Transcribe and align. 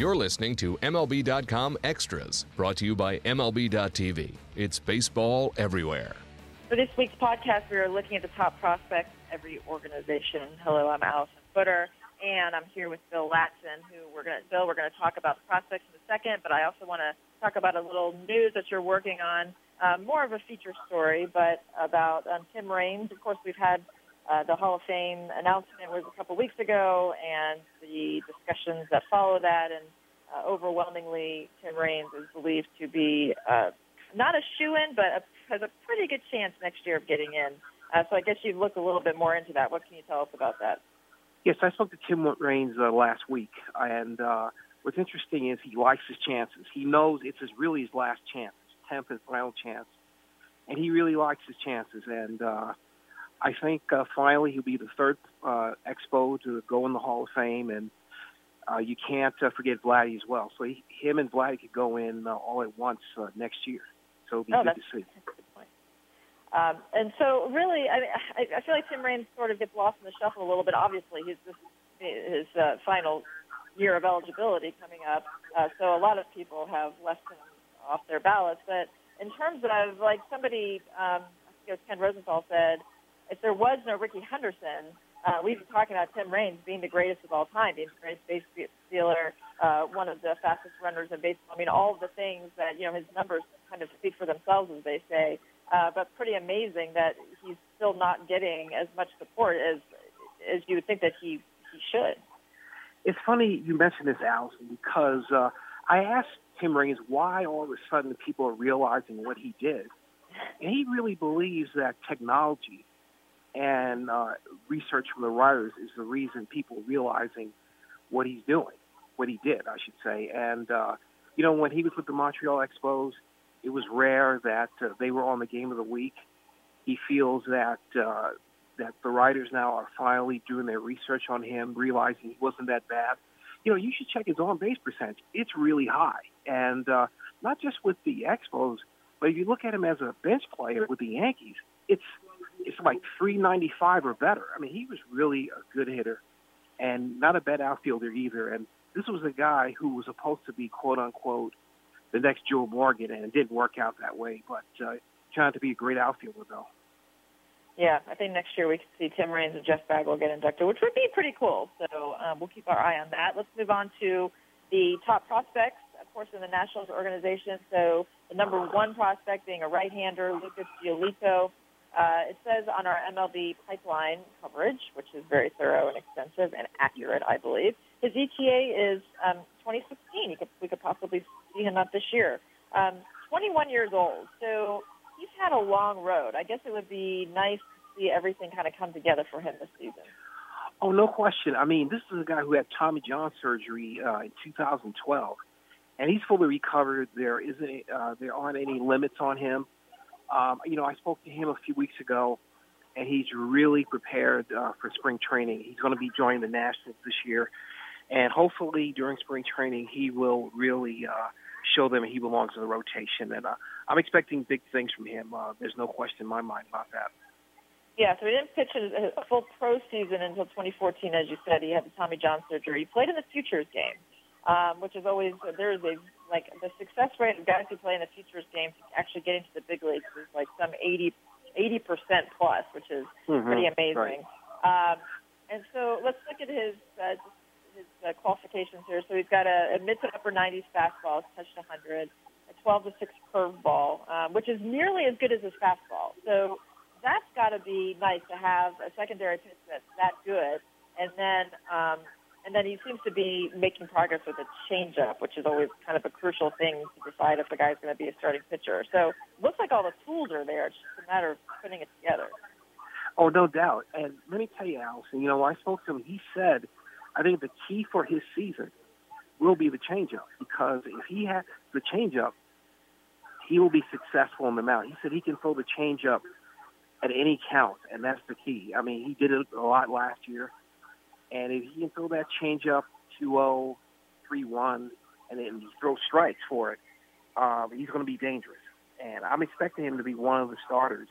You're 0.00 0.16
listening 0.16 0.56
to 0.56 0.78
MLB.com 0.78 1.76
Extras, 1.84 2.46
brought 2.56 2.76
to 2.78 2.86
you 2.86 2.96
by 2.96 3.18
MLB.tv. 3.18 4.32
It's 4.56 4.78
baseball 4.78 5.52
everywhere. 5.58 6.16
For 6.70 6.76
this 6.76 6.88
week's 6.96 7.12
podcast, 7.20 7.70
we 7.70 7.76
are 7.76 7.86
looking 7.86 8.16
at 8.16 8.22
the 8.22 8.30
top 8.34 8.58
prospects 8.60 9.10
every 9.30 9.60
organization. 9.68 10.56
Hello, 10.64 10.88
I'm 10.88 11.02
Alyson 11.02 11.44
Footer, 11.52 11.88
and 12.24 12.56
I'm 12.56 12.64
here 12.72 12.88
with 12.88 13.00
Bill 13.12 13.28
Ladson, 13.28 13.84
who 13.92 14.08
we're 14.14 14.24
going 14.24 14.40
to, 14.42 14.48
Bill, 14.48 14.66
we're 14.66 14.74
going 14.74 14.90
to 14.90 14.96
talk 14.96 15.18
about 15.18 15.36
the 15.36 15.46
prospects 15.46 15.84
in 15.92 16.00
a 16.00 16.04
second, 16.08 16.42
but 16.42 16.50
I 16.50 16.64
also 16.64 16.86
want 16.86 17.00
to 17.00 17.12
talk 17.44 17.56
about 17.56 17.76
a 17.76 17.82
little 17.82 18.14
news 18.26 18.52
that 18.54 18.64
you're 18.70 18.80
working 18.80 19.18
on, 19.20 19.52
uh, 19.84 19.98
more 20.02 20.24
of 20.24 20.32
a 20.32 20.38
feature 20.48 20.72
story, 20.86 21.28
but 21.30 21.60
about 21.78 22.26
um, 22.26 22.46
Tim 22.54 22.72
Raines. 22.72 23.12
Of 23.12 23.20
course, 23.20 23.36
we've 23.44 23.60
had 23.60 23.84
uh, 24.30 24.44
the 24.44 24.54
Hall 24.54 24.76
of 24.76 24.80
Fame 24.86 25.28
announcement 25.36 25.90
was 25.90 26.04
a 26.06 26.16
couple 26.16 26.36
weeks 26.36 26.54
ago, 26.58 27.12
and 27.18 27.60
the 27.82 28.22
discussions 28.26 28.86
that 28.90 29.02
follow 29.10 29.38
that, 29.40 29.68
and 29.72 29.84
uh, 30.34 30.48
overwhelmingly, 30.48 31.48
Tim 31.62 31.76
Raines 31.76 32.08
is 32.18 32.26
believed 32.34 32.68
to 32.80 32.88
be 32.88 33.34
uh, 33.48 33.70
not 34.14 34.34
a 34.34 34.40
shoe 34.58 34.74
in, 34.76 34.94
but 34.94 35.04
a, 35.04 35.22
has 35.52 35.62
a 35.62 35.70
pretty 35.86 36.06
good 36.06 36.22
chance 36.30 36.52
next 36.62 36.86
year 36.86 36.96
of 36.96 37.06
getting 37.06 37.32
in. 37.34 37.52
Uh, 37.94 38.04
so 38.08 38.16
I 38.16 38.20
guess 38.20 38.36
you've 38.42 38.56
looked 38.56 38.76
a 38.76 38.82
little 38.82 39.00
bit 39.00 39.16
more 39.16 39.34
into 39.34 39.52
that. 39.54 39.70
What 39.70 39.82
can 39.86 39.96
you 39.96 40.02
tell 40.06 40.20
us 40.22 40.28
about 40.32 40.60
that? 40.60 40.80
Yes, 41.44 41.56
I 41.62 41.70
spoke 41.70 41.90
to 41.90 41.98
Tim 42.08 42.26
Raines 42.38 42.76
uh, 42.78 42.92
last 42.92 43.22
week, 43.28 43.50
and 43.74 44.20
uh, 44.20 44.50
what's 44.82 44.98
interesting 44.98 45.50
is 45.50 45.58
he 45.64 45.76
likes 45.76 46.02
his 46.06 46.18
chances. 46.18 46.66
He 46.74 46.84
knows 46.84 47.20
it's 47.24 47.38
his, 47.40 47.50
really 47.58 47.80
his 47.80 47.90
last 47.94 48.20
chance, 48.32 48.52
his 48.66 48.76
tenth 48.88 49.06
and 49.10 49.18
final 49.28 49.52
chance, 49.64 49.86
and 50.68 50.78
he 50.78 50.90
really 50.90 51.16
likes 51.16 51.40
his 51.46 51.56
chances. 51.64 52.02
And 52.06 52.42
uh, 52.42 52.74
I 53.42 53.52
think 53.60 53.82
uh, 53.90 54.04
finally 54.14 54.52
he'll 54.52 54.62
be 54.62 54.76
the 54.76 54.88
third 54.96 55.16
uh, 55.42 55.72
Expo 55.88 56.40
to 56.42 56.62
go 56.68 56.84
in 56.86 56.92
the 56.92 56.98
Hall 56.98 57.22
of 57.22 57.28
Fame, 57.34 57.70
and 57.70 57.90
uh, 58.70 58.78
you 58.78 58.96
can't 59.08 59.34
uh, 59.42 59.50
forget 59.56 59.82
Vladdy 59.82 60.14
as 60.14 60.22
well. 60.28 60.50
So 60.56 60.64
he, 60.64 60.84
him 60.88 61.18
and 61.18 61.30
Vladdy 61.30 61.60
could 61.60 61.72
go 61.72 61.96
in 61.96 62.26
uh, 62.26 62.34
all 62.34 62.62
at 62.62 62.78
once 62.78 63.00
uh, 63.18 63.26
next 63.34 63.66
year. 63.66 63.80
So 64.28 64.36
it'll 64.36 64.44
be 64.44 64.52
oh, 64.54 64.62
good 64.62 64.74
to 64.74 64.86
see. 64.92 65.04
That's 65.04 65.26
a 65.26 65.36
good 65.36 65.54
point. 65.54 65.68
Um, 66.52 66.82
and 66.94 67.12
so, 67.18 67.50
really, 67.50 67.86
I, 67.90 68.00
mean, 68.00 68.10
I, 68.36 68.58
I 68.58 68.60
feel 68.62 68.74
like 68.74 68.88
Tim 68.88 69.02
Raines 69.02 69.26
sort 69.36 69.50
of 69.50 69.58
gets 69.58 69.74
lost 69.76 69.98
in 70.00 70.06
the 70.06 70.12
shuffle 70.20 70.46
a 70.46 70.48
little 70.48 70.64
bit. 70.64 70.74
Obviously, 70.74 71.20
he's 71.26 71.38
this 71.46 71.56
his 72.00 72.46
uh, 72.56 72.80
final 72.86 73.22
year 73.76 73.94
of 73.94 74.04
eligibility 74.04 74.72
coming 74.80 75.00
up, 75.04 75.24
uh, 75.52 75.68
so 75.78 75.94
a 75.94 76.00
lot 76.00 76.16
of 76.18 76.24
people 76.34 76.64
have 76.64 76.92
left 77.04 77.20
him 77.28 77.36
off 77.86 78.00
their 78.08 78.20
ballots. 78.20 78.60
But 78.66 78.88
in 79.20 79.28
terms 79.36 79.62
of 79.62 80.00
like 80.00 80.20
somebody, 80.30 80.80
um, 80.96 81.28
I 81.44 81.52
think 81.60 81.68
it 81.68 81.72
was 81.72 81.84
Ken 81.86 81.98
Rosenthal 81.98 82.46
said 82.48 82.80
if 83.30 83.40
there 83.42 83.52
was 83.52 83.78
no 83.86 83.98
Rickey 83.98 84.20
Henderson, 84.24 84.96
uh, 85.26 85.38
we'd 85.44 85.58
be 85.58 85.64
talking 85.72 85.96
about 85.96 86.08
Tim 86.14 86.32
Raines 86.32 86.58
being 86.64 86.80
the 86.80 86.88
greatest 86.88 87.24
of 87.24 87.32
all 87.32 87.46
time, 87.46 87.76
being 87.76 87.88
the 87.88 88.00
greatest 88.00 88.24
base 88.56 88.68
stealer, 88.88 89.34
uh, 89.62 89.82
one 89.92 90.08
of 90.08 90.22
the 90.22 90.34
fastest 90.42 90.74
runners 90.82 91.08
in 91.12 91.20
baseball. 91.20 91.54
I 91.54 91.58
mean, 91.58 91.68
all 91.68 91.94
of 91.94 92.00
the 92.00 92.08
things 92.16 92.50
that, 92.56 92.78
you 92.78 92.86
know, 92.86 92.94
his 92.94 93.04
numbers 93.14 93.42
kind 93.68 93.82
of 93.82 93.88
speak 93.98 94.14
for 94.18 94.26
themselves, 94.26 94.70
as 94.76 94.82
they 94.84 95.02
say. 95.10 95.38
Uh, 95.72 95.90
but 95.94 96.08
pretty 96.16 96.32
amazing 96.34 96.92
that 96.94 97.14
he's 97.44 97.56
still 97.76 97.94
not 97.94 98.28
getting 98.28 98.70
as 98.74 98.88
much 98.96 99.08
support 99.18 99.56
as 99.56 99.80
as 100.52 100.62
you 100.66 100.74
would 100.74 100.86
think 100.86 101.00
that 101.00 101.12
he 101.20 101.40
he 101.72 101.78
should. 101.92 102.16
It's 103.04 103.18
funny 103.24 103.62
you 103.64 103.76
mentioned 103.76 104.08
this, 104.08 104.16
Alyson, 104.16 104.66
because 104.70 105.24
uh, 105.32 105.50
I 105.88 105.98
asked 105.98 106.28
Tim 106.60 106.76
Raines 106.76 106.98
why 107.08 107.44
all 107.44 107.62
of 107.62 107.70
a 107.70 107.76
sudden 107.88 108.16
people 108.26 108.46
are 108.46 108.52
realizing 108.52 109.24
what 109.24 109.38
he 109.38 109.54
did, 109.60 109.86
and 110.60 110.70
he 110.70 110.84
really 110.90 111.14
believes 111.14 111.70
that 111.76 111.94
technology 112.08 112.84
and 113.54 114.10
uh, 114.10 114.32
research 114.68 115.06
from 115.12 115.22
the 115.22 115.28
writers 115.28 115.72
is 115.82 115.90
the 115.96 116.02
reason 116.02 116.46
people 116.46 116.82
realizing 116.86 117.50
what 118.10 118.26
he's 118.26 118.42
doing, 118.46 118.76
what 119.16 119.28
he 119.28 119.38
did, 119.44 119.62
I 119.66 119.76
should 119.84 119.94
say. 120.04 120.30
And 120.34 120.70
uh, 120.70 120.96
you 121.36 121.44
know, 121.44 121.52
when 121.52 121.70
he 121.70 121.82
was 121.82 121.92
with 121.96 122.06
the 122.06 122.12
Montreal 122.12 122.58
Expos, 122.58 123.12
it 123.62 123.70
was 123.70 123.84
rare 123.90 124.40
that 124.44 124.70
uh, 124.82 124.88
they 124.98 125.10
were 125.10 125.24
on 125.24 125.38
the 125.38 125.46
game 125.46 125.70
of 125.70 125.76
the 125.76 125.82
week. 125.82 126.14
He 126.86 126.98
feels 127.08 127.42
that 127.46 127.78
uh, 127.98 128.30
that 128.78 128.94
the 129.02 129.10
writers 129.10 129.48
now 129.52 129.74
are 129.74 129.88
finally 129.96 130.42
doing 130.48 130.66
their 130.66 130.80
research 130.80 131.24
on 131.28 131.42
him, 131.42 131.74
realizing 131.74 132.30
he 132.30 132.36
wasn't 132.40 132.68
that 132.68 132.88
bad. 132.88 133.16
You 133.64 133.72
know, 133.72 133.76
you 133.76 133.92
should 133.96 134.08
check 134.08 134.26
his 134.26 134.38
on 134.38 134.56
base 134.56 134.78
percentage. 134.82 135.18
It's 135.34 135.50
really 135.56 135.86
high, 135.86 136.22
and 136.46 136.88
uh, 136.88 137.06
not 137.42 137.60
just 137.60 137.76
with 137.84 137.96
the 138.04 138.24
Expos, 138.26 138.78
but 139.20 139.30
if 139.30 139.36
you 139.36 139.44
look 139.44 139.64
at 139.64 139.74
him 139.74 139.84
as 139.84 140.00
a 140.00 140.14
bench 140.22 140.44
player 140.56 140.86
with 140.88 140.98
the 140.98 141.08
Yankees, 141.08 141.56
it's 141.88 142.02
it's 142.70 142.84
like 142.84 142.98
395 143.18 144.06
or 144.06 144.14
better. 144.14 144.44
I 144.56 144.60
mean, 144.60 144.72
he 144.72 144.86
was 144.88 144.98
really 145.12 145.50
a 145.50 145.76
good 145.76 145.88
hitter 145.88 146.20
and 146.78 147.18
not 147.18 147.36
a 147.36 147.40
bad 147.40 147.60
outfielder 147.60 148.10
either. 148.10 148.48
And 148.48 148.66
this 148.94 149.04
was 149.06 149.22
a 149.24 149.32
guy 149.32 149.74
who 149.78 149.96
was 149.96 150.06
supposed 150.06 150.42
to 150.46 150.52
be 150.52 150.68
quote 150.68 150.98
unquote 150.98 151.54
the 152.12 152.20
next 152.20 152.42
Joe 152.50 152.66
Morgan, 152.66 153.10
and 153.10 153.24
it 153.24 153.32
didn't 153.32 153.52
work 153.52 153.78
out 153.78 153.96
that 154.00 154.16
way. 154.16 154.42
But 154.48 154.64
uh, 154.84 154.94
trying 155.34 155.52
to 155.52 155.60
be 155.60 155.72
a 155.72 155.74
great 155.74 155.98
outfielder 155.98 156.46
though. 156.48 156.66
Yeah, 157.76 158.00
I 158.10 158.14
think 158.14 158.34
next 158.34 158.50
year 158.58 158.68
we 158.68 158.78
could 158.78 158.92
see 158.98 159.10
Tim 159.16 159.30
Raines 159.30 159.54
and 159.54 159.64
Jeff 159.64 159.80
Bagwell 159.88 160.18
get 160.18 160.30
inducted, 160.30 160.66
which 160.66 160.78
would 160.82 160.94
be 160.94 161.06
pretty 161.14 161.34
cool. 161.38 161.70
So 161.78 162.14
um, 162.14 162.38
we'll 162.38 162.52
keep 162.52 162.68
our 162.68 162.78
eye 162.78 163.00
on 163.00 163.08
that. 163.10 163.32
Let's 163.36 163.48
move 163.56 163.70
on 163.70 163.90
to 164.00 164.30
the 164.70 164.96
top 165.06 165.26
prospects, 165.26 165.80
of 166.00 166.12
course, 166.12 166.28
in 166.34 166.40
the 166.40 166.48
Nationals 166.48 166.88
organization. 166.90 167.58
So 167.70 168.06
the 168.28 168.36
number 168.36 168.60
one 168.60 168.94
prospect 168.94 169.46
being 169.46 169.62
a 169.62 169.68
right-hander, 169.68 170.34
Lucas 170.34 170.66
Giolito. 170.84 171.50
Uh, 171.96 172.30
it 172.30 172.36
says 172.44 172.68
on 172.70 172.86
our 172.86 172.98
MLB 173.12 173.56
pipeline 173.66 174.18
coverage, 174.40 174.78
which 174.94 175.06
is 175.14 175.24
very 175.28 175.50
thorough 175.58 175.88
and 175.88 175.96
extensive 175.98 176.54
and 176.56 176.68
accurate, 176.78 177.22
I 177.28 177.36
believe, 177.36 177.74
his 178.00 178.12
ETA 178.12 178.94
is 178.94 179.02
um, 179.26 179.42
2016. 179.66 180.36
Could, 180.38 180.48
we 180.62 180.68
could 180.68 180.80
possibly 180.80 181.24
see 181.54 181.64
him 181.64 181.76
up 181.76 181.92
this 181.92 182.04
year. 182.12 182.38
Um, 182.74 183.02
21 183.28 183.70
years 183.70 183.90
old, 183.92 184.26
so 184.40 184.82
he's 185.18 185.28
had 185.42 185.52
a 185.52 185.58
long 185.58 185.98
road. 185.98 186.34
I 186.34 186.44
guess 186.44 186.60
it 186.64 186.72
would 186.72 186.88
be 186.88 187.28
nice 187.34 187.58
to 187.58 188.00
see 188.00 188.10
everything 188.10 188.50
kind 188.54 188.68
of 188.68 188.74
come 188.78 188.92
together 188.92 189.24
for 189.30 189.40
him 189.40 189.54
this 189.60 189.68
season. 189.78 190.06
Oh, 190.82 190.92
no 190.92 191.08
question. 191.08 191.54
I 191.56 191.64
mean, 191.64 191.88
this 191.90 192.00
is 192.12 192.22
a 192.22 192.24
guy 192.24 192.40
who 192.40 192.54
had 192.54 192.66
Tommy 192.78 193.02
John 193.06 193.32
surgery 193.42 194.00
uh, 194.04 194.20
in 194.20 194.32
2012, 194.44 195.36
and 195.98 196.10
he's 196.10 196.20
fully 196.26 196.46
recovered. 196.46 197.08
There 197.14 197.40
isn't, 197.40 197.84
uh, 197.94 198.14
there 198.18 198.34
aren't 198.34 198.56
any 198.56 198.80
limits 198.80 199.16
on 199.20 199.36
him. 199.36 199.66
Um, 200.34 200.60
you 200.64 200.76
know, 200.76 200.84
I 200.84 200.94
spoke 200.94 201.22
to 201.24 201.30
him 201.30 201.48
a 201.48 201.56
few 201.64 201.74
weeks 201.74 201.94
ago, 202.00 202.38
and 202.96 203.06
he's 203.06 203.26
really 203.34 203.84
prepared 203.84 204.46
uh, 204.56 204.72
for 204.80 204.90
spring 204.94 205.18
training. 205.18 205.62
He's 205.64 205.78
going 205.80 205.94
to 205.94 205.98
be 205.98 206.10
joining 206.16 206.40
the 206.40 206.48
Nationals 206.48 206.96
this 207.04 207.14
year, 207.26 207.50
and 208.10 208.32
hopefully 208.32 208.92
during 208.94 209.16
spring 209.18 209.44
training 209.44 209.88
he 209.92 210.10
will 210.10 210.50
really 210.56 211.06
uh, 211.06 211.28
show 211.76 211.88
them 211.88 212.04
he 212.04 212.18
belongs 212.18 212.52
in 212.56 212.62
the 212.62 212.68
rotation. 212.68 213.32
And 213.34 213.46
uh, 213.46 213.54
I'm 213.88 213.98
expecting 213.98 214.44
big 214.48 214.62
things 214.72 214.90
from 214.96 215.06
him. 215.06 215.34
Uh, 215.34 215.52
there's 215.58 215.74
no 215.76 215.86
question 215.86 216.22
in 216.22 216.26
my 216.26 216.40
mind 216.40 216.66
about 216.68 216.86
that. 216.92 217.10
Yeah, 217.98 218.14
so 218.18 218.26
he 218.26 218.32
didn't 218.32 218.54
pitch 218.56 218.72
a, 218.74 219.24
full 219.28 219.44
pro 219.58 219.78
season 219.90 220.22
until 220.22 220.46
2014, 220.46 221.14
as 221.14 221.28
you 221.28 221.36
said. 221.46 221.62
He 221.62 221.70
had 221.70 221.84
the 221.84 221.90
Tommy 221.98 222.16
John 222.16 222.40
surgery. 222.50 222.80
He 222.80 222.84
played 222.86 223.10
in 223.10 223.14
the 223.14 223.24
futures 223.30 223.66
game, 223.74 224.00
um, 224.48 224.80
which 224.80 224.96
is 224.96 225.04
always 225.04 225.34
there 225.58 225.72
is 225.72 225.80
a 225.84 226.00
like 226.30 226.46
the 226.62 226.70
success 226.78 227.10
rate 227.18 227.38
of 227.38 227.46
guys 227.46 227.66
who 227.68 227.76
play 227.76 227.94
in 227.94 228.00
the 228.00 228.10
futures 228.14 228.46
game 228.54 228.70
to 228.70 228.82
actually 228.96 229.22
getting 229.22 229.42
to 229.42 229.52
the 229.54 229.64
big 229.66 229.82
leagues 229.82 230.06
is 230.16 230.30
like 230.34 230.48
some 230.58 230.70
80 230.78 231.12
percent 231.82 232.30
plus, 232.38 232.64
which 232.72 232.88
is 232.90 233.04
mm-hmm. 233.28 233.46
pretty 233.46 233.66
amazing. 233.66 234.22
Right. 234.22 234.24
Um, 234.62 234.98
and 235.50 235.66
so 235.74 235.98
let's 236.04 236.18
look 236.30 236.38
at 236.38 236.48
his 236.48 236.78
uh, 236.96 237.18
his 237.74 237.86
uh, 238.06 238.12
qualifications 238.22 238.82
here. 238.86 239.02
So 239.08 239.14
he's 239.14 239.30
got 239.30 239.46
a, 239.46 239.76
a 239.76 239.78
mid 239.82 239.98
to 240.02 240.08
upper 240.14 240.30
90s 240.30 240.66
fastball, 240.74 241.22
touched 241.36 241.54
100, 241.58 242.08
a 242.08 242.54
12 242.62 242.84
to 242.84 242.92
6 242.98 243.12
curveball, 243.34 244.06
um, 244.10 244.32
which 244.32 244.48
is 244.48 244.60
nearly 244.62 245.04
as 245.06 245.14
good 245.18 245.32
as 245.32 245.42
his 245.42 245.54
fastball. 245.62 246.14
So 246.24 246.58
that's 247.02 247.26
got 247.34 247.50
to 247.50 247.60
be 247.62 247.96
nice 248.00 248.22
to 248.30 248.36
have 248.36 248.74
a 248.84 248.90
secondary 248.96 249.38
pitch 249.38 249.56
that's 249.68 249.86
that 249.96 250.14
good. 250.24 250.60
And 250.98 251.10
then 251.16 251.44
um, 251.72 251.98
and 252.50 252.56
then 252.56 252.66
he 252.66 252.78
seems 252.84 252.98
to 253.06 253.12
be 253.12 253.48
making 253.56 253.86
progress 253.86 254.20
with 254.26 254.34
a 254.34 254.46
changeup, 254.66 255.20
which 255.20 255.38
is 255.38 255.46
always 255.46 255.68
kind 255.86 255.96
of 255.96 256.04
a 256.04 256.10
crucial 256.10 256.50
thing 256.58 256.82
to 256.96 257.10
decide 257.10 257.38
if 257.38 257.48
the 257.48 257.56
guy's 257.56 257.76
going 257.80 257.94
to 257.94 257.96
be 257.96 258.08
a 258.08 258.12
starting 258.18 258.40
pitcher. 258.50 258.84
So 258.90 259.12
looks 259.40 259.56
like 259.60 259.70
all 259.70 259.84
the 259.84 259.94
tools 260.04 260.30
are 260.32 260.44
there. 260.44 260.66
It's 260.66 260.74
just 260.74 261.06
a 261.06 261.14
matter 261.14 261.30
of 261.30 261.36
putting 261.62 261.80
it 261.80 261.88
together. 262.02 262.26
Oh, 263.16 263.28
no 263.28 263.46
doubt. 263.46 263.86
And 263.94 264.14
let 264.28 264.40
me 264.40 264.48
tell 264.58 264.66
you, 264.66 264.80
Alyson, 264.80 265.22
you 265.22 265.28
know, 265.28 265.44
I 265.44 265.54
spoke 265.54 265.86
to 265.86 265.94
him. 265.94 266.02
He 266.04 266.20
said, 266.34 266.66
I 267.14 267.22
think 267.22 267.40
the 267.40 267.50
key 267.68 267.86
for 267.92 268.02
his 268.04 268.18
season 268.34 268.72
will 269.38 269.54
be 269.54 269.68
the 269.68 269.78
changeup 269.78 270.26
because 270.40 270.82
if 270.86 271.04
he 271.08 271.26
has 271.26 271.44
the 271.72 271.80
changeup, 271.80 272.32
he 273.48 273.60
will 273.60 273.70
be 273.70 273.84
successful 273.92 274.48
in 274.48 274.56
the 274.56 274.62
mound. 274.62 274.88
He 274.88 274.94
said 275.02 275.12
he 275.12 275.20
can 275.20 275.36
throw 275.36 275.54
the 275.54 275.64
changeup 275.78 276.22
at 277.04 277.12
any 277.12 277.38
count, 277.48 277.76
and 277.92 278.02
that's 278.02 278.20
the 278.28 278.34
key. 278.44 278.74
I 278.76 278.82
mean, 278.82 279.06
he 279.06 279.14
did 279.14 279.30
it 279.30 279.46
a 279.56 279.62
lot 279.62 279.88
last 279.88 280.18
year 280.26 280.50
and 281.32 281.52
if 281.52 281.64
he 281.74 281.80
can 281.80 281.90
throw 281.90 282.08
that 282.08 282.26
changeup 282.42 282.82
2-0, 283.22 283.76
3-1, 284.32 284.88
and 285.30 285.38
then 285.38 285.62
throw 285.80 285.96
strikes 286.06 286.40
for 286.48 286.72
it, 286.72 286.78
um, 287.36 287.70
he's 287.74 287.86
going 287.88 288.00
to 288.00 288.04
be 288.04 288.16
dangerous. 288.16 288.58
And 289.02 289.24
I'm 289.24 289.42
expecting 289.42 289.84
him 289.84 289.96
to 289.96 290.02
be 290.02 290.14
one 290.14 290.40
of 290.40 290.50
the 290.50 290.56
starters. 290.66 291.08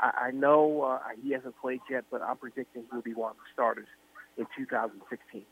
I, 0.00 0.26
I 0.26 0.30
know 0.32 0.82
uh, 0.82 0.98
he 1.22 1.32
hasn't 1.32 1.54
played 1.60 1.80
yet, 1.88 2.04
but 2.10 2.22
I'm 2.22 2.36
predicting 2.36 2.84
he'll 2.90 3.02
be 3.02 3.14
one 3.14 3.30
of 3.30 3.36
the 3.36 3.48
starters 3.52 3.88
in 4.36 4.46
2016. 4.56 5.44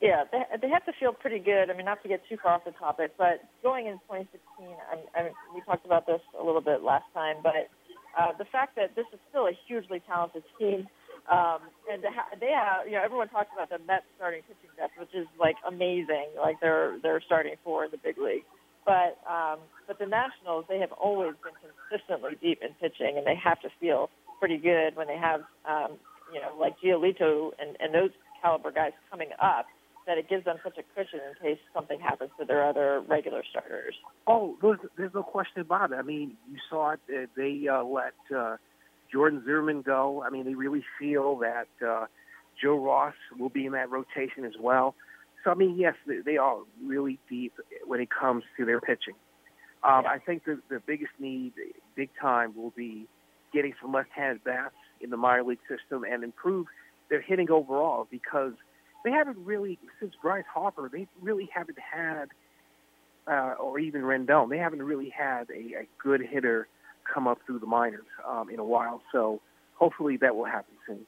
Yeah, 0.00 0.24
they 0.30 0.44
they 0.60 0.68
have 0.68 0.84
to 0.84 0.92
feel 1.00 1.12
pretty 1.12 1.38
good. 1.38 1.70
I 1.70 1.74
mean, 1.74 1.86
not 1.86 2.02
to 2.02 2.08
get 2.08 2.20
too 2.28 2.36
far 2.42 2.52
off 2.52 2.64
the 2.66 2.72
topic, 2.72 3.12
but 3.16 3.40
going 3.62 3.86
into 3.86 4.00
2016, 4.12 4.68
I, 4.92 5.18
I 5.18 5.30
we 5.54 5.62
talked 5.62 5.86
about 5.86 6.06
this 6.06 6.20
a 6.38 6.44
little 6.44 6.60
bit 6.60 6.82
last 6.82 7.06
time, 7.14 7.36
but 7.42 7.72
uh, 8.18 8.32
the 8.36 8.44
fact 8.44 8.76
that 8.76 8.94
this 8.94 9.06
is 9.12 9.18
still 9.30 9.46
a 9.46 9.56
hugely 9.66 10.02
talented 10.06 10.42
team, 10.58 10.86
um, 11.30 11.60
and 11.90 12.02
ha- 12.04 12.30
they 12.38 12.52
have, 12.54 12.86
you 12.86 12.92
know, 12.92 13.02
everyone 13.04 13.28
talks 13.28 13.50
about 13.52 13.68
the 13.68 13.78
Mets 13.86 14.06
starting 14.16 14.42
pitching 14.42 14.70
depth, 14.76 14.94
which 14.98 15.14
is 15.14 15.26
like 15.38 15.56
amazing. 15.66 16.30
Like 16.38 16.60
they're 16.60 16.98
they're 17.02 17.22
starting 17.24 17.54
four 17.64 17.84
in 17.84 17.90
the 17.90 17.98
big 17.98 18.18
league, 18.18 18.44
but 18.84 19.18
um, 19.28 19.58
but 19.86 19.98
the 19.98 20.06
Nationals, 20.06 20.64
they 20.68 20.78
have 20.78 20.92
always 20.92 21.34
been 21.42 21.56
consistently 21.58 22.38
deep 22.40 22.62
in 22.62 22.74
pitching, 22.80 23.18
and 23.18 23.26
they 23.26 23.34
have 23.34 23.60
to 23.62 23.68
feel 23.80 24.10
pretty 24.38 24.58
good 24.58 24.94
when 24.94 25.06
they 25.06 25.16
have, 25.16 25.40
um, 25.66 25.98
you 26.32 26.40
know, 26.40 26.54
like 26.58 26.78
Giolito 26.78 27.50
and 27.58 27.76
and 27.80 27.94
those 27.94 28.10
caliber 28.42 28.70
guys 28.70 28.92
coming 29.10 29.30
up 29.42 29.66
that 30.06 30.18
it 30.18 30.28
gives 30.28 30.44
them 30.44 30.56
such 30.62 30.78
a 30.78 30.84
cushion 30.94 31.18
in 31.28 31.34
case 31.42 31.58
something 31.74 31.98
happens 31.98 32.30
to 32.38 32.44
their 32.44 32.64
other 32.66 33.02
regular 33.08 33.42
starters. 33.50 33.94
Oh, 34.26 34.56
there's, 34.62 34.78
there's 34.96 35.14
no 35.14 35.24
question 35.24 35.60
about 35.60 35.90
it. 35.90 35.96
I 35.96 36.02
mean, 36.02 36.36
you 36.48 36.58
saw 36.70 36.92
it. 36.92 37.00
They 37.36 37.66
uh, 37.68 37.82
let 37.82 38.14
uh, 38.34 38.56
Jordan 39.10 39.42
Zimmermann 39.44 39.82
go. 39.82 40.22
I 40.26 40.30
mean, 40.30 40.44
they 40.44 40.54
really 40.54 40.84
feel 40.98 41.36
that 41.38 41.68
uh, 41.86 42.06
Joe 42.60 42.78
Ross 42.78 43.14
will 43.38 43.48
be 43.48 43.66
in 43.66 43.72
that 43.72 43.90
rotation 43.90 44.44
as 44.44 44.54
well. 44.60 44.94
So, 45.44 45.50
I 45.50 45.54
mean, 45.54 45.76
yes, 45.78 45.94
they, 46.06 46.18
they 46.24 46.36
are 46.36 46.58
really 46.84 47.18
deep 47.28 47.54
when 47.86 48.00
it 48.00 48.08
comes 48.10 48.44
to 48.56 48.64
their 48.64 48.80
pitching. 48.80 49.14
Um, 49.84 50.02
Yeah. 50.04 50.10
I 50.10 50.18
think 50.18 50.44
the, 50.44 50.60
the 50.68 50.80
biggest 50.80 51.12
need, 51.18 51.52
big 51.94 52.10
time, 52.20 52.54
will 52.56 52.72
be 52.76 53.06
getting 53.52 53.74
some 53.80 53.92
left-handed 53.92 54.42
bats 54.42 54.74
in 55.00 55.10
the 55.10 55.16
minor 55.16 55.44
league 55.44 55.60
system 55.68 56.04
and 56.04 56.24
improve 56.24 56.66
their 57.08 57.20
hitting 57.20 57.50
overall 57.50 58.08
because 58.10 58.54
they 59.04 59.12
haven't 59.12 59.38
really, 59.38 59.78
since 60.00 60.14
Bryce 60.20 60.44
Harper, 60.52 60.90
they 60.92 61.06
really 61.22 61.48
haven't 61.54 61.78
had, 61.78 62.26
uh, 63.28 63.54
or 63.60 63.78
even 63.78 64.02
Rendon, 64.02 64.50
they 64.50 64.58
haven't 64.58 64.82
really 64.82 65.10
had 65.10 65.48
a, 65.50 65.82
a 65.82 65.88
good 66.02 66.20
hitter 66.20 66.66
come 67.12 67.26
up 67.26 67.38
through 67.46 67.58
the 67.60 67.66
minors 67.66 68.06
um, 68.28 68.50
in 68.50 68.58
a 68.58 68.64
while. 68.64 69.02
So 69.12 69.40
hopefully 69.74 70.16
that 70.18 70.36
will 70.36 70.44
happen 70.44 70.74
soon. 70.86 71.06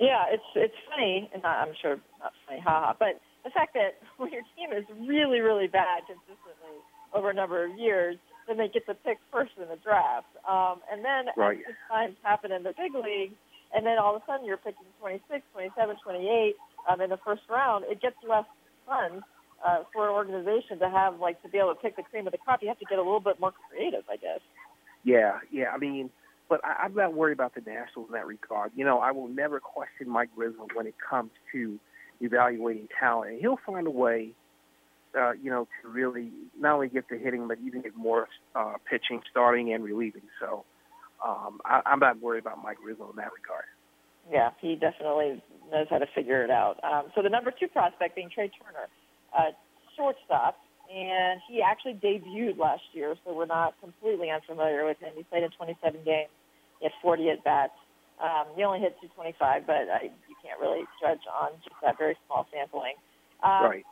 Yeah, 0.00 0.24
it's 0.32 0.42
it's 0.56 0.74
funny, 0.88 1.30
and 1.34 1.44
I'm 1.44 1.74
sure 1.80 2.00
not 2.18 2.32
funny, 2.48 2.60
haha, 2.60 2.94
but 2.98 3.20
the 3.44 3.50
fact 3.50 3.74
that 3.74 4.00
when 4.16 4.32
your 4.32 4.42
team 4.56 4.72
is 4.72 4.84
really 5.06 5.40
really 5.40 5.68
bad 5.68 6.06
consistently 6.06 6.80
over 7.12 7.28
a 7.30 7.34
number 7.34 7.62
of 7.64 7.76
years, 7.78 8.16
then 8.48 8.56
they 8.56 8.68
get 8.68 8.86
to 8.86 8.94
pick 8.94 9.18
first 9.30 9.52
in 9.60 9.68
the 9.68 9.76
draft, 9.76 10.32
um, 10.48 10.80
and 10.90 11.04
then 11.04 11.28
Right. 11.36 11.58
as 11.68 11.74
times 11.88 12.16
happen 12.22 12.52
in 12.52 12.62
the 12.62 12.72
big 12.72 12.94
league, 12.94 13.32
and 13.76 13.84
then 13.84 13.98
all 13.98 14.16
of 14.16 14.22
a 14.22 14.24
sudden 14.24 14.46
you're 14.46 14.56
picking 14.56 14.88
26, 15.00 15.44
27, 15.52 15.96
28 16.02 16.56
um, 16.88 17.00
in 17.02 17.10
the 17.10 17.18
first 17.18 17.42
round. 17.50 17.84
It 17.86 18.00
gets 18.00 18.16
less 18.26 18.46
fun 18.86 19.22
uh, 19.64 19.84
for 19.92 20.08
an 20.08 20.14
organization 20.14 20.78
to 20.80 20.88
have 20.88 21.20
like 21.20 21.40
to 21.42 21.48
be 21.48 21.58
able 21.58 21.74
to 21.74 21.80
pick 21.80 21.96
the 21.96 22.02
cream 22.02 22.26
of 22.26 22.32
the 22.32 22.38
crop. 22.38 22.62
You 22.62 22.68
have 22.68 22.78
to 22.80 22.86
get 22.88 22.98
a 22.98 23.02
little 23.04 23.20
bit 23.20 23.38
more 23.38 23.52
creative, 23.68 24.04
I 24.10 24.16
guess. 24.16 24.40
Yeah, 25.04 25.38
yeah. 25.50 25.70
I 25.74 25.78
mean, 25.78 26.10
but 26.48 26.60
I, 26.64 26.84
I'm 26.84 26.94
not 26.94 27.14
worried 27.14 27.32
about 27.32 27.54
the 27.54 27.60
Nationals 27.60 28.08
in 28.08 28.14
that 28.14 28.26
regard. 28.26 28.72
You 28.76 28.84
know, 28.84 28.98
I 28.98 29.10
will 29.12 29.28
never 29.28 29.60
question 29.60 30.08
Mike 30.08 30.30
Rizzo 30.36 30.66
when 30.74 30.86
it 30.86 30.94
comes 30.98 31.30
to 31.52 31.78
evaluating 32.20 32.88
talent, 32.98 33.32
and 33.32 33.40
he'll 33.40 33.58
find 33.64 33.86
a 33.86 33.90
way. 33.90 34.32
Uh, 35.14 35.32
you 35.32 35.50
know, 35.50 35.68
to 35.82 35.88
really 35.90 36.30
not 36.58 36.72
only 36.72 36.88
get 36.88 37.06
the 37.10 37.18
hitting, 37.18 37.46
but 37.46 37.58
even 37.62 37.82
get 37.82 37.94
more 37.94 38.28
uh, 38.54 38.76
pitching, 38.88 39.20
starting 39.30 39.70
and 39.74 39.84
relieving. 39.84 40.22
So, 40.40 40.64
um, 41.22 41.60
I, 41.66 41.82
I'm 41.84 41.98
not 41.98 42.22
worried 42.22 42.38
about 42.38 42.62
Mike 42.64 42.78
Rizzo 42.82 43.10
in 43.10 43.16
that 43.16 43.28
regard. 43.36 43.64
Yeah, 44.30 44.50
he 44.58 44.74
definitely 44.74 45.42
knows 45.70 45.86
how 45.90 45.98
to 45.98 46.06
figure 46.14 46.42
it 46.44 46.50
out. 46.50 46.78
Um, 46.82 47.10
so 47.14 47.22
the 47.22 47.28
number 47.28 47.50
two 47.50 47.68
prospect 47.68 48.14
being 48.14 48.30
Trea 48.30 48.48
Turner, 48.48 48.88
uh, 49.36 49.50
shortstop, 49.96 50.58
and 50.92 51.40
he 51.48 51.62
actually 51.62 51.94
debuted 51.94 52.58
last 52.58 52.82
year, 52.92 53.14
so 53.24 53.32
we're 53.32 53.46
not 53.46 53.74
completely 53.80 54.30
unfamiliar 54.30 54.84
with 54.84 54.98
him. 55.00 55.12
He 55.16 55.22
played 55.24 55.42
in 55.42 55.50
27 55.50 56.04
games. 56.04 56.28
He 56.80 56.86
had 56.86 56.92
40 57.00 57.30
at 57.30 57.44
bats. 57.44 57.72
Um, 58.22 58.52
he 58.54 58.62
only 58.62 58.80
hit 58.80 59.00
225, 59.00 59.66
but 59.66 59.88
I, 59.88 60.12
you 60.28 60.36
can't 60.44 60.60
really 60.60 60.84
judge 61.00 61.24
on 61.32 61.52
just 61.64 61.76
that 61.82 61.96
very 61.96 62.16
small 62.26 62.46
sampling. 62.52 62.94
Um, 63.42 63.64
right. 63.64 63.84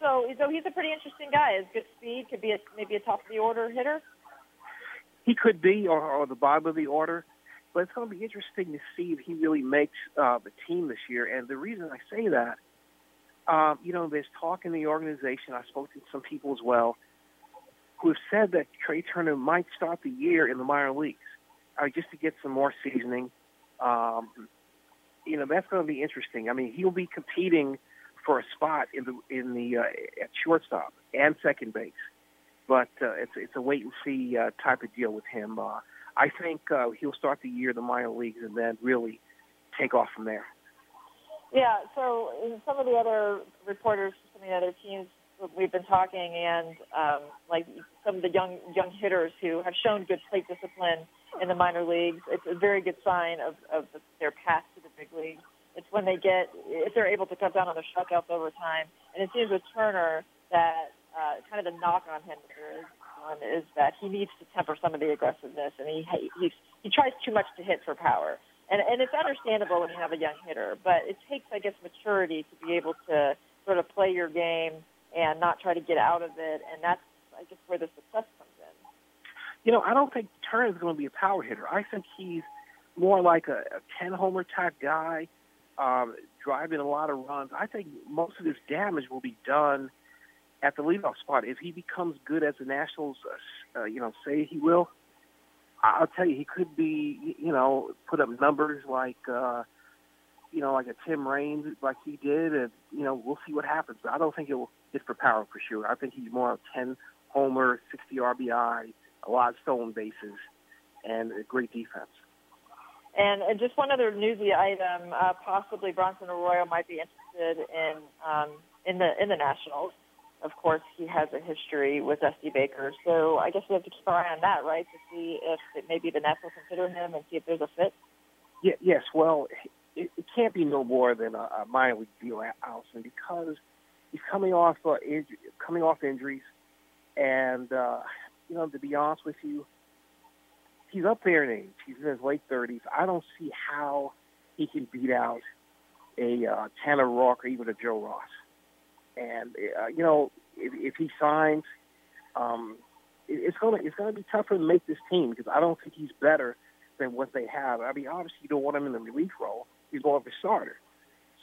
So, 0.00 0.26
so 0.38 0.48
he's 0.48 0.62
a 0.66 0.70
pretty 0.70 0.92
interesting 0.92 1.28
guy. 1.32 1.58
Has 1.58 1.66
good 1.72 1.84
speed. 1.98 2.26
Could 2.30 2.40
be 2.40 2.52
a, 2.52 2.58
maybe 2.76 2.94
a 2.94 3.00
top 3.00 3.20
of 3.20 3.26
the 3.28 3.38
order 3.38 3.68
hitter. 3.68 4.00
He 5.24 5.34
could 5.34 5.60
be, 5.60 5.88
or, 5.88 6.00
or 6.00 6.26
the 6.26 6.36
bottom 6.36 6.66
of 6.66 6.76
the 6.76 6.86
order. 6.86 7.24
But 7.74 7.80
it's 7.80 7.92
going 7.92 8.08
to 8.08 8.14
be 8.14 8.22
interesting 8.22 8.72
to 8.72 8.78
see 8.96 9.12
if 9.12 9.18
he 9.18 9.34
really 9.34 9.62
makes 9.62 9.96
uh, 10.16 10.38
the 10.38 10.52
team 10.66 10.88
this 10.88 11.02
year. 11.10 11.26
And 11.26 11.48
the 11.48 11.56
reason 11.56 11.90
I 11.92 11.98
say 12.14 12.28
that, 12.28 12.56
um, 13.48 13.78
you 13.82 13.92
know, 13.92 14.08
there's 14.08 14.26
talk 14.40 14.64
in 14.64 14.72
the 14.72 14.86
organization. 14.86 15.54
I 15.54 15.62
spoke 15.68 15.92
to 15.92 16.00
some 16.10 16.20
people 16.20 16.52
as 16.52 16.58
well 16.64 16.96
who 18.00 18.08
have 18.08 18.16
said 18.30 18.52
that 18.52 18.66
Trea 18.84 19.02
Turner 19.02 19.36
might 19.36 19.66
start 19.76 20.00
the 20.02 20.10
year 20.10 20.48
in 20.48 20.58
the 20.58 20.64
minor 20.64 20.92
leagues, 20.92 21.18
uh, 21.80 21.86
just 21.94 22.10
to 22.10 22.16
get 22.16 22.34
some 22.42 22.52
more 22.52 22.74
seasoning. 22.84 23.30
Um, 23.80 24.28
you 25.26 25.36
know, 25.36 25.46
that's 25.48 25.66
going 25.68 25.82
to 25.82 25.86
be 25.86 26.02
interesting. 26.02 26.48
I 26.48 26.52
mean, 26.52 26.72
he'll 26.72 26.90
be 26.90 27.08
competing 27.12 27.78
for 28.24 28.38
a 28.38 28.42
spot 28.54 28.88
in 28.92 29.04
the 29.04 29.18
in 29.34 29.54
the 29.54 29.78
uh, 29.78 29.82
at 30.22 30.30
shortstop 30.44 30.92
and 31.14 31.36
second 31.42 31.72
base, 31.72 31.92
but 32.68 32.88
uh, 33.00 33.12
it's 33.12 33.32
it's 33.36 33.52
a 33.56 33.60
wait 33.60 33.82
and 33.82 33.92
see 34.04 34.36
uh, 34.36 34.50
type 34.62 34.82
of 34.82 34.94
deal 34.94 35.12
with 35.12 35.24
him. 35.30 35.58
Uh, 35.58 35.80
I 36.16 36.30
think 36.40 36.60
uh, 36.70 36.90
he'll 36.98 37.12
start 37.12 37.40
the 37.42 37.48
year 37.48 37.70
in 37.70 37.76
the 37.76 37.82
minor 37.82 38.10
leagues 38.10 38.38
and 38.42 38.56
then 38.56 38.78
really 38.82 39.20
take 39.78 39.94
off 39.94 40.08
from 40.14 40.24
there. 40.24 40.46
Yeah, 41.52 41.86
so 41.94 42.30
some 42.66 42.78
of 42.78 42.86
the 42.86 42.92
other 42.92 43.40
reporters, 43.66 44.12
some 44.32 44.42
of 44.42 44.48
the 44.48 44.54
other 44.54 44.74
teams, 44.82 45.06
we've 45.56 45.70
been 45.70 45.84
talking, 45.84 46.32
and 46.34 46.76
um, 46.96 47.20
like 47.48 47.66
some 48.04 48.16
of 48.16 48.22
the 48.22 48.30
young 48.30 48.58
young 48.74 48.90
hitters 49.00 49.32
who 49.40 49.62
have 49.62 49.74
shown 49.84 50.04
good 50.04 50.20
plate 50.30 50.44
discipline 50.48 51.06
in 51.40 51.48
the 51.48 51.54
minor 51.54 51.84
leagues, 51.84 52.20
it's 52.30 52.42
a 52.48 52.58
very 52.58 52.80
good 52.80 52.96
sign 53.04 53.38
of, 53.40 53.54
of 53.72 53.84
their 54.18 54.32
path 54.32 54.64
to 54.74 54.82
the 54.82 54.88
big 54.96 55.08
leagues. 55.12 55.42
It's 55.76 55.86
when 55.90 56.04
they 56.04 56.16
get, 56.16 56.48
if 56.88 56.94
they're 56.94 57.06
able 57.06 57.26
to 57.26 57.36
cut 57.36 57.52
down 57.52 57.68
on 57.68 57.76
their 57.76 57.84
strikeouts 57.92 58.30
over 58.32 58.48
time. 58.56 58.88
And 59.14 59.22
it 59.22 59.28
seems 59.36 59.50
with 59.50 59.60
Turner 59.76 60.24
that 60.50 60.96
uh, 61.12 61.44
kind 61.52 61.60
of 61.60 61.70
the 61.70 61.78
knock 61.78 62.04
on 62.08 62.22
him 62.24 62.40
is, 62.48 62.84
one 63.20 63.36
is 63.44 63.64
that 63.76 63.92
he 64.00 64.08
needs 64.08 64.30
to 64.40 64.46
temper 64.54 64.76
some 64.80 64.94
of 64.94 65.00
the 65.00 65.12
aggressiveness, 65.12 65.72
and 65.78 65.88
he 65.88 66.06
he 66.40 66.52
he 66.82 66.88
tries 66.90 67.12
too 67.24 67.32
much 67.32 67.46
to 67.56 67.62
hit 67.62 67.80
for 67.84 67.94
power. 67.94 68.38
And 68.70 68.82
and 68.82 69.00
it's 69.00 69.12
understandable 69.14 69.80
when 69.80 69.90
you 69.90 69.96
have 69.96 70.12
a 70.12 70.18
young 70.18 70.34
hitter, 70.46 70.76
but 70.82 71.06
it 71.06 71.16
takes, 71.30 71.46
I 71.52 71.58
guess, 71.58 71.74
maturity 71.82 72.44
to 72.50 72.66
be 72.66 72.74
able 72.74 72.94
to 73.08 73.36
sort 73.64 73.78
of 73.78 73.88
play 73.88 74.10
your 74.10 74.28
game 74.28 74.72
and 75.16 75.38
not 75.40 75.60
try 75.60 75.74
to 75.74 75.80
get 75.80 75.98
out 75.98 76.22
of 76.22 76.30
it. 76.38 76.60
And 76.72 76.82
that's, 76.82 77.00
I 77.38 77.44
guess, 77.44 77.58
where 77.66 77.78
the 77.78 77.86
success 77.94 78.24
comes 78.38 78.56
in. 78.58 78.74
You 79.64 79.72
know, 79.72 79.80
I 79.80 79.94
don't 79.94 80.12
think 80.12 80.28
Turner's 80.50 80.78
going 80.80 80.94
to 80.94 80.98
be 80.98 81.06
a 81.06 81.10
power 81.10 81.42
hitter. 81.42 81.68
I 81.68 81.84
think 81.88 82.04
he's 82.16 82.42
more 82.96 83.20
like 83.20 83.48
a, 83.48 83.62
a 83.76 84.02
10 84.02 84.12
homer 84.12 84.44
type 84.44 84.74
guy, 84.80 85.28
um, 85.78 86.16
driving 86.42 86.80
a 86.80 86.88
lot 86.88 87.10
of 87.10 87.18
runs. 87.18 87.50
I 87.56 87.66
think 87.66 87.86
most 88.08 88.34
of 88.40 88.46
his 88.46 88.56
damage 88.68 89.04
will 89.10 89.20
be 89.20 89.36
done 89.46 89.90
at 90.62 90.76
the 90.76 90.82
leadoff 90.82 91.16
spot. 91.20 91.44
If 91.46 91.58
he 91.58 91.70
becomes 91.70 92.16
good 92.24 92.42
as 92.42 92.54
the 92.58 92.64
Nationals, 92.64 93.16
uh, 93.76 93.80
uh, 93.80 93.84
you 93.84 94.00
know, 94.00 94.12
say 94.26 94.44
he 94.44 94.58
will, 94.58 94.88
I'll 96.00 96.06
tell 96.06 96.26
you, 96.26 96.36
he 96.36 96.44
could 96.44 96.76
be, 96.76 97.36
you 97.38 97.52
know, 97.52 97.90
put 98.08 98.20
up 98.20 98.28
numbers 98.40 98.82
like, 98.88 99.16
uh, 99.32 99.62
you 100.52 100.60
know, 100.60 100.72
like 100.72 100.86
a 100.86 100.94
Tim 101.06 101.26
Raines, 101.26 101.76
like 101.82 101.96
he 102.04 102.18
did, 102.22 102.54
and 102.54 102.70
you 102.92 103.02
know, 103.02 103.14
we'll 103.14 103.38
see 103.46 103.52
what 103.52 103.64
happens. 103.64 103.98
But 104.02 104.12
I 104.12 104.18
don't 104.18 104.34
think 104.34 104.48
he'll 104.48 104.70
hit 104.92 105.02
for 105.06 105.14
power 105.14 105.46
for 105.52 105.60
sure. 105.68 105.86
I 105.86 105.94
think 105.94 106.14
he's 106.14 106.32
more 106.32 106.52
of 106.52 106.60
10 106.74 106.96
homer, 107.28 107.80
60 107.90 108.16
RBI, 108.16 108.92
a 109.26 109.30
lot 109.30 109.50
of 109.50 109.56
stolen 109.62 109.92
bases, 109.92 110.38
and 111.04 111.32
a 111.32 111.42
great 111.42 111.72
defense. 111.72 112.10
And, 113.18 113.42
and 113.42 113.58
just 113.58 113.76
one 113.76 113.90
other 113.90 114.14
newsy 114.14 114.52
item: 114.52 115.12
uh, 115.12 115.32
possibly 115.44 115.92
Bronson 115.92 116.28
Arroyo 116.28 116.66
might 116.66 116.86
be 116.86 117.00
interested 117.00 117.66
in 117.72 118.02
um, 118.26 118.58
in 118.84 118.98
the 118.98 119.12
in 119.20 119.28
the 119.28 119.36
Nationals. 119.36 119.92
Of 120.42 120.50
course, 120.62 120.82
he 120.96 121.06
has 121.06 121.28
a 121.32 121.40
history 121.40 122.00
with 122.00 122.20
Dusty 122.20 122.50
Baker, 122.52 122.92
so 123.04 123.38
I 123.38 123.50
guess 123.50 123.62
we 123.68 123.74
have 123.74 123.84
to 123.84 123.90
keep 123.90 124.06
our 124.06 124.14
eye 124.14 124.34
on 124.34 124.40
that, 124.42 124.64
right, 124.64 124.84
to 124.84 124.98
see 125.10 125.38
if 125.42 125.58
it, 125.74 125.84
maybe 125.88 126.10
the 126.10 126.20
Nats 126.20 126.40
will 126.42 126.50
consider 126.50 126.88
him 126.88 127.14
and 127.14 127.24
see 127.30 127.36
if 127.38 127.44
there's 127.46 127.62
a 127.62 127.68
fit. 127.74 127.92
Yeah, 128.62 128.74
yes. 128.80 129.02
Well, 129.14 129.48
it, 129.96 130.10
it 130.16 130.24
can't 130.34 130.52
be 130.52 130.64
no 130.64 130.84
more 130.84 131.14
than 131.14 131.34
a, 131.34 131.48
a 131.62 131.64
minor 131.68 131.96
league 131.96 132.08
deal, 132.22 132.42
Alyson, 132.62 133.02
because 133.02 133.56
he's 134.12 134.20
coming 134.30 134.52
off 134.52 134.76
uh, 134.84 134.96
inj- 135.08 135.24
coming 135.64 135.82
off 135.82 136.04
injuries, 136.04 136.42
and 137.16 137.72
uh, 137.72 138.00
you 138.48 138.56
know, 138.56 138.68
to 138.68 138.78
be 138.78 138.94
honest 138.94 139.24
with 139.24 139.36
you, 139.42 139.66
he's 140.92 141.04
up 141.04 141.20
there 141.24 141.44
in 141.44 141.62
age. 141.62 141.74
He's 141.86 141.96
in 142.02 142.10
his 142.10 142.20
late 142.22 142.42
thirties. 142.48 142.82
I 142.96 143.06
don't 143.06 143.24
see 143.38 143.50
how 143.70 144.12
he 144.56 144.66
can 144.66 144.86
beat 144.92 145.10
out 145.10 145.40
a 146.18 146.46
uh, 146.46 146.68
Tanner 146.84 147.06
Roark 147.06 147.36
or 147.44 147.46
even 147.48 147.68
a 147.68 147.74
Joe 147.74 148.02
Ross. 148.02 148.22
And 149.16 149.54
uh, 149.80 149.86
you 149.88 150.02
know, 150.02 150.30
if, 150.56 150.72
if 150.74 150.94
he 150.96 151.10
signs, 151.20 151.64
um, 152.34 152.76
it, 153.28 153.34
it's 153.34 153.56
gonna 153.58 153.78
it's 153.82 153.96
gonna 153.96 154.12
be 154.12 154.24
tougher 154.30 154.58
to 154.58 154.64
make 154.64 154.86
this 154.86 154.98
team 155.10 155.30
because 155.30 155.50
I 155.54 155.60
don't 155.60 155.78
think 155.82 155.94
he's 155.96 156.12
better 156.20 156.56
than 156.98 157.12
what 157.12 157.32
they 157.32 157.46
have. 157.46 157.80
I 157.80 157.92
mean, 157.92 158.08
obviously 158.08 158.38
you 158.42 158.48
don't 158.48 158.62
want 158.62 158.76
him 158.76 158.86
in 158.86 158.92
the 158.92 159.00
relief 159.00 159.32
role. 159.40 159.66
He's 159.92 160.04
more 160.04 160.16
of 160.16 160.26
a 160.26 160.30
starter. 160.38 160.76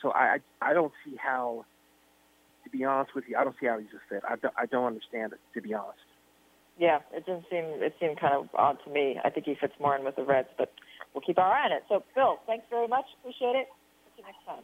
So 0.02 0.12
I 0.12 0.38
I 0.62 0.74
don't 0.74 0.94
see 1.06 1.16
how 1.18 1.66
To 2.64 2.70
be 2.70 2.86
honest 2.86 3.14
with 3.14 3.26
you, 3.28 3.36
I 3.38 3.44
don't 3.44 3.56
see 3.60 3.68
how 3.68 3.78
he's 3.78 3.94
a 3.94 4.00
fit. 4.08 4.24
I 4.24 4.36
don't, 4.38 4.54
I 4.58 4.66
don't 4.66 4.86
understand 4.86 5.34
it, 5.34 5.40
to 5.54 5.62
be 5.62 5.74
honest. 5.74 6.00
Yeah, 6.80 7.00
it 7.12 7.26
didn't 7.26 7.46
seem 7.52 7.66
it 7.84 7.94
seemed 8.00 8.20
kind 8.20 8.34
of 8.34 8.48
odd 8.56 8.78
to 8.86 8.90
me. 8.90 9.20
I 9.24 9.30
think 9.30 9.46
he 9.46 9.56
fits 9.60 9.74
more 9.80 9.96
in 9.96 10.04
with 10.06 10.16
the 10.16 10.24
Reds, 10.24 10.48
but 10.58 10.72
we'll 11.14 11.22
keep 11.22 11.38
our 11.38 11.52
eye 11.52 11.66
on 11.66 11.72
it. 11.72 11.84
So, 11.90 12.04
Bill, 12.16 12.40
thanks 12.48 12.66
very 12.70 12.88
much. 12.88 13.06
Appreciate 13.20 13.56
it. 13.56 13.68
See 14.16 14.22
you 14.22 14.26
next 14.26 14.44
time. 14.48 14.64